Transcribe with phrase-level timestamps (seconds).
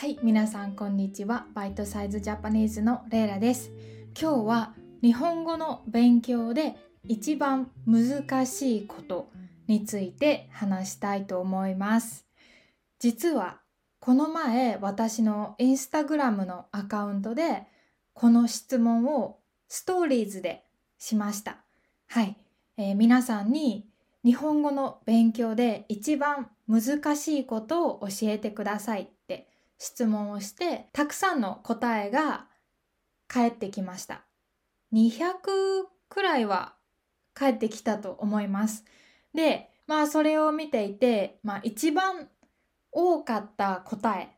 [0.00, 1.44] はい、皆さんこんにちは。
[1.52, 3.70] バイトサイズジャパニーズのレイラです。
[4.18, 9.28] 今日は日本語の勉強で一番難しいこと
[9.66, 12.26] について話したいと思います。
[12.98, 13.60] 実は
[13.98, 17.64] この前私のインスタグラムのアカウントで
[18.14, 20.64] この質問をストーリーズで
[20.96, 21.58] しました。
[22.06, 22.38] はい、
[22.78, 23.86] えー皆さんに
[24.24, 29.10] 日本語の勉強で一番難しいことを教えてください
[29.80, 32.46] 質問をしてたくさんの答えが
[33.26, 34.26] 返ってきました。
[34.92, 35.30] 200
[36.10, 36.74] くらいは
[37.32, 38.84] 返ってきたと思います。
[39.34, 42.28] でまあそれを見ていて、まあ、一番
[42.92, 44.36] 多かった答え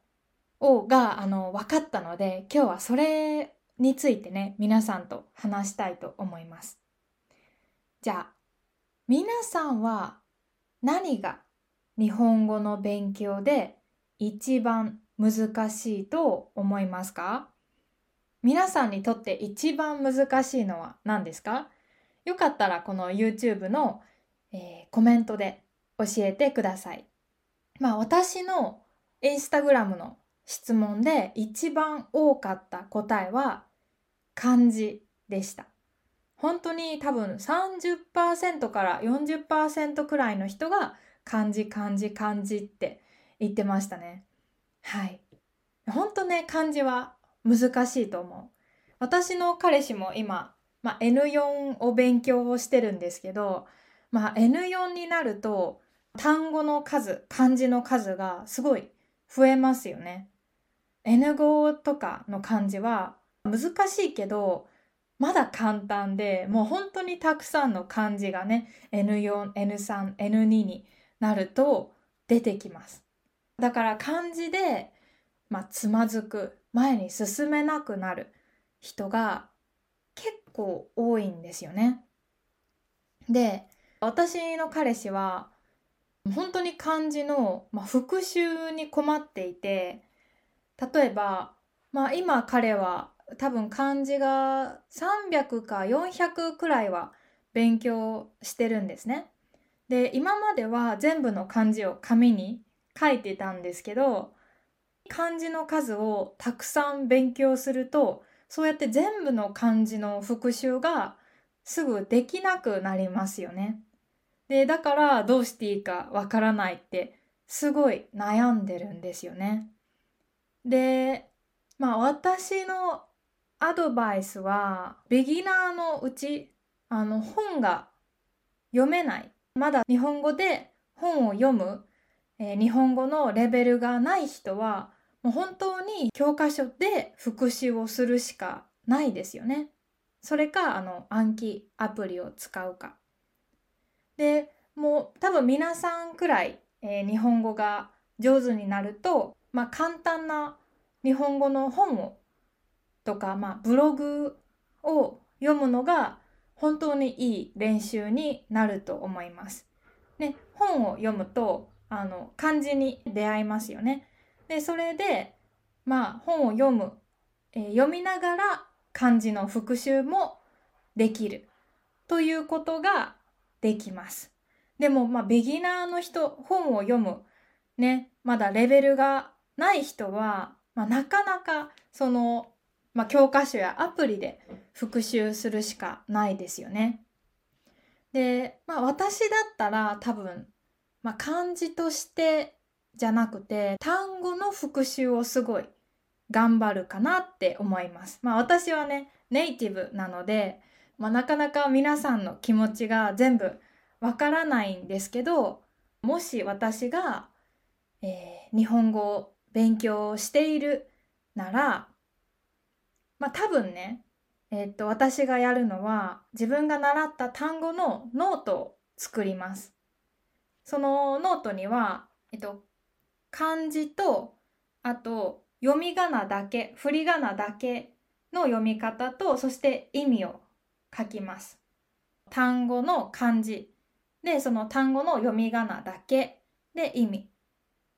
[0.61, 6.79] をがあの分かったので今日はそれについてね皆さんと話したいと思います。
[8.01, 8.33] じゃあ
[9.09, 10.19] 皆さんは
[10.83, 11.41] 何が
[11.99, 13.77] 日本語の勉強で
[14.21, 17.49] 一番難しいと思いますか？
[18.43, 21.69] 皆さんにとって一番難しいのは何ですか？
[22.25, 24.03] よかったらこの YouTube の、
[24.53, 25.63] えーコメントで
[25.97, 27.07] 教えてください。
[27.81, 28.83] まあ私の
[29.23, 33.65] インスタグラムの質問で一番多かった答えは
[34.35, 35.67] 漢字でした。
[36.37, 43.01] 本当に多分30%から40%くらいの人が漢字漢字漢字って
[43.39, 44.25] 言ってましたね。
[44.83, 45.21] はい。
[45.91, 48.51] 本当ね、漢字は難しいと思う。
[48.99, 53.67] 私の彼氏も今、まあ、N4 を勉強をしてるんですけど、
[54.11, 55.81] まあ、N4 になると
[56.19, 58.91] 単語の数、漢字の数がすごい
[59.29, 60.29] 増えますよね。
[61.05, 64.69] N5 とかの漢字は難しいけど、
[65.19, 70.87] まだ簡単で、もう本当にたくさんの漢字がね、N4、N3、N2 に
[71.19, 71.93] なると
[72.29, 73.05] 出てきます。
[73.59, 74.93] だから漢字で、
[75.49, 78.33] まあ、つまずく、前に進めなくなる
[78.81, 79.51] 人が
[80.15, 82.05] 結構多いんですよね。
[83.29, 83.65] で、
[84.01, 85.51] 私の彼氏は、
[86.35, 90.03] 本当に漢字の、まあ、復習に困っていて、
[90.93, 91.55] 例えば、
[91.93, 97.13] まあ今彼は多分漢字が300か400くらいは
[97.53, 99.27] 勉強してるんですね。
[99.89, 102.63] で今までは全部の漢字を紙に
[102.99, 104.33] 書いてたんですけど
[105.09, 111.17] 漢字の数をたくさん勉強するとそうやって全部の漢字の復習が
[111.65, 113.81] すぐできなくなりますよね。
[114.49, 119.71] でだからどうしていいかわからないってすごい悩んでるんですよね。
[120.65, 121.31] で
[121.79, 123.05] まあ私の
[123.59, 126.53] アドバイスはビギナーのうち
[126.89, 127.89] あの本が
[128.73, 131.85] 読めないまだ日本語で本を読む、
[132.43, 134.91] えー日本語のレベルがない人は
[135.23, 139.69] もう本当に教科書で復習をするしかないですよね。
[140.21, 142.97] それかあの暗記アプリを使うか。
[144.17, 150.57] でもう多分皆さんくらい、えー日本語が上手になると、まあ、簡単な
[151.05, 152.19] 日本語の本を
[153.05, 154.37] とか、まあ、ブログ
[154.83, 156.19] を読むのが
[156.57, 159.69] 本当にいい練習になると思います。
[160.19, 164.09] ね、本を読むとあの漢字に出会いますよね。
[164.49, 165.35] でそれで
[165.85, 166.93] まあ本を読む、
[167.53, 168.65] えー読みながら
[168.95, 170.39] 漢字の復習も
[170.97, 171.49] できる
[172.09, 173.17] ということが
[173.61, 174.33] できます。
[174.79, 177.23] でもまあビギナーの人本を読む
[177.77, 182.47] ねまだレベルがない人は、まあ、なかなかその、
[182.95, 184.41] まあ、教科書やアプリで
[184.73, 187.05] 復習するしかないですよね。
[188.13, 190.47] で、まあ、私だったら多分、
[191.03, 192.55] まあ、漢字として
[192.95, 195.65] じゃなくて単語の復習をすごい
[196.31, 198.19] 頑張るかなって思います。
[198.23, 200.61] まあ私はねネイティブなので、
[200.99, 203.53] まあ、なかなか皆さんの気持ちが全部
[204.01, 205.63] わからないんですけど
[206.03, 207.29] もし私が、
[208.03, 210.91] えー日本語を勉強している
[211.35, 211.89] なら
[213.19, 214.03] まあ多分ね
[214.51, 219.73] えーっと私がやるのは自分が習った単語のノートを作ります。
[220.65, 222.63] そのノートには、えっと、
[223.31, 224.35] 漢字と
[224.83, 227.93] あと読み仮名だけ振り仮名だけ
[228.33, 230.41] の読み方とそして意味を
[230.97, 231.59] 書きます。
[232.31, 233.71] 単語の漢字
[234.23, 236.43] でその単語の読み仮名だけ
[236.75, 237.29] で意味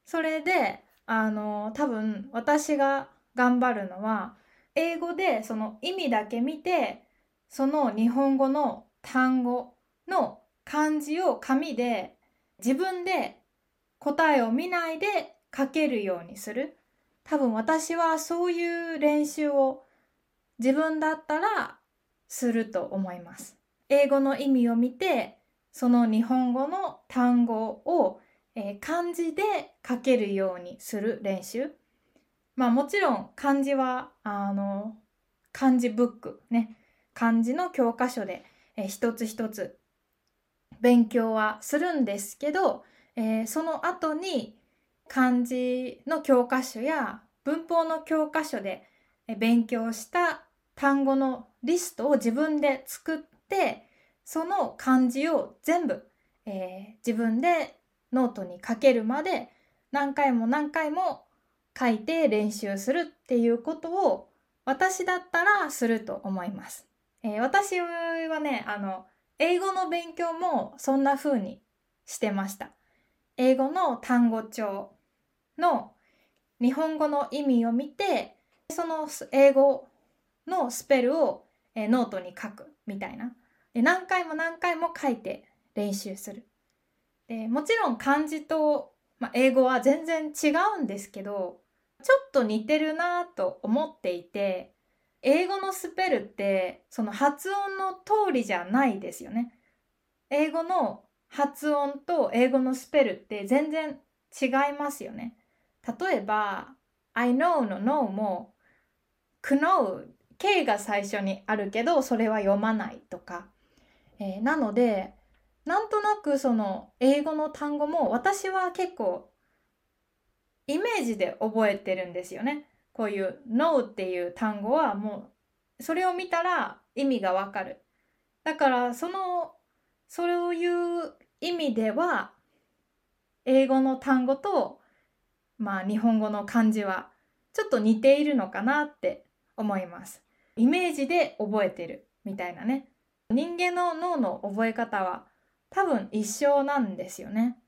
[0.05, 4.35] それであの多分私が頑張るのは
[4.75, 7.05] 英語でその意味だけ見て
[7.49, 9.75] その日本語の単語
[10.09, 12.14] の漢字を紙で
[12.59, 13.39] 自分で
[13.99, 15.07] 答えを見ないで
[15.57, 16.77] 書けるようにする
[17.25, 19.85] 多分私はそういう練習を
[20.59, 21.79] 自分だったら
[22.29, 23.57] すると思います。
[23.89, 25.39] 英語の意味を見て
[25.73, 28.21] その日本語の単語を、
[28.55, 29.43] えー、漢字で
[29.87, 31.73] 書けるようにする練習。
[32.57, 34.97] まあもちろん漢字はあの
[35.53, 36.77] 漢字ブックね
[37.15, 38.45] 漢字の教科書で、
[38.77, 39.79] えー、一つ一つ
[40.81, 42.85] 勉強はするんですけど、
[43.17, 44.57] えー、その後に
[45.09, 48.89] 漢字の教科書や文法の教科書で
[49.39, 50.45] 勉強した
[50.75, 53.19] 単語のリストを自分で作っ
[53.49, 53.87] て
[54.25, 56.07] その漢字を全部、
[56.47, 57.77] えー、自分で
[58.13, 59.51] ノートに書けるまで
[59.93, 61.25] 何回も何回も
[61.79, 64.29] 書いて練習するっていうことを
[64.65, 66.87] 私だったらすると思います。
[67.23, 69.07] えー、私はねあの
[69.39, 71.61] 英語の勉強もそんな風に
[72.07, 72.71] してました。
[73.37, 74.93] 英語の単語帳
[75.59, 75.93] の
[76.61, 78.37] 日本語の意味を見て
[78.71, 79.87] その英語
[80.47, 81.45] のスペルを
[81.75, 83.35] ノートに書くみたいな
[83.75, 86.47] 何回も何回も書いて練習する
[87.29, 91.59] でもちろん漢字と、まあ、英語は全然違うんですけど
[92.03, 94.74] ちょっと似てるなと思っていて
[95.27, 99.55] 英語のスペルってその発音の通りじゃないですよね。
[100.29, 103.99] 英語の発音と英語のスペルって全然
[104.41, 105.35] 違いますよね。
[105.99, 106.75] 例えば
[107.15, 108.55] I know の know も
[109.43, 110.05] know
[110.37, 113.47] K が最初にあるけどそれは読まないとか、
[114.19, 115.15] えー、なので
[115.65, 119.31] なんとなくその英語の単語も私は結構
[120.67, 122.67] イメージで覚えてるんですよね。
[122.95, 125.31] こういう No っていう単語はも
[125.79, 127.83] うそれを見たら意味がわかる。
[128.45, 129.53] だからその
[130.09, 132.33] そういう意味では
[133.45, 134.81] 英語の単語と
[135.59, 137.11] まあ日本語の漢字は
[137.53, 139.27] ちょっと似ているのかなって
[139.57, 140.23] 思います。
[140.57, 142.89] イメージで覚えてるみたいなね。
[143.29, 145.27] 人間の脳の覚え方は
[145.71, 147.59] 多分一緒なんですよね。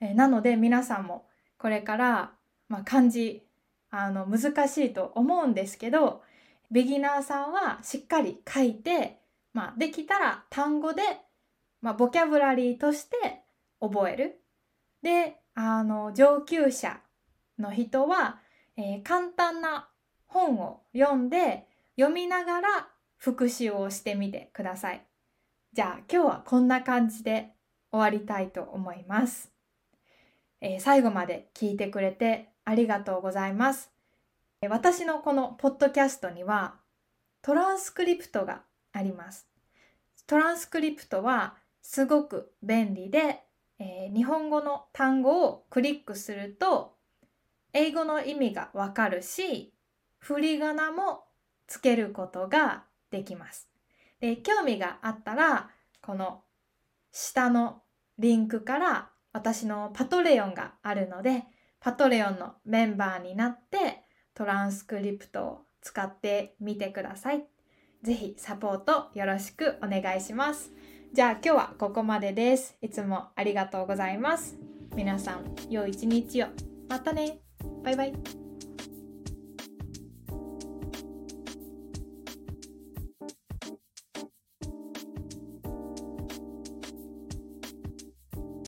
[0.00, 1.26] えなので皆さんも
[1.56, 2.32] これから、
[2.68, 3.45] まあ、漢字
[3.98, 6.22] あの難しいと思うんですけど
[6.70, 9.20] ビギナーさんはしっかり書いて、
[9.54, 11.02] まあ、できたら単語で、
[11.80, 13.42] まあ、ボキャブラリーとして
[13.80, 14.40] 覚える。
[15.02, 17.00] であの上級者
[17.58, 18.40] の人は、
[18.76, 19.88] えー、簡単な
[20.26, 21.66] 本を読んで
[21.96, 25.06] 読みながら復習をしてみてください。
[25.72, 27.54] じゃあ今日はこんな感じで
[27.90, 29.50] 終わりたいと思います。
[30.60, 33.90] えー、最後まで聞いてくれてありがとうございます。
[34.68, 36.74] 私のこのポッドキャストには
[37.40, 39.46] トランスクリプトがあります。
[40.26, 43.44] トランスクリプトはすごく便利で、
[43.78, 46.96] えー、日本語の単語をクリックすると
[47.72, 49.72] 英語の意味がわかるし
[50.18, 51.24] 振り仮名も
[51.68, 52.82] つけることが
[53.12, 53.68] できます。
[54.18, 55.70] で興味があったら
[56.02, 56.42] この
[57.12, 57.82] 下の
[58.18, 61.44] リンクから私のパトレオンがあるので
[61.80, 67.44] パトレオンのメンバーになってトランスクリプトを使ってみてください。
[68.02, 70.72] ぜひサポートよろしくお願いします。
[71.12, 72.76] じゃあ今日はここまでです。
[72.82, 74.56] いつもありがとうございます。
[74.94, 76.46] 皆さん、良い一日を。
[76.88, 77.40] またね。
[77.82, 78.45] バイバイ。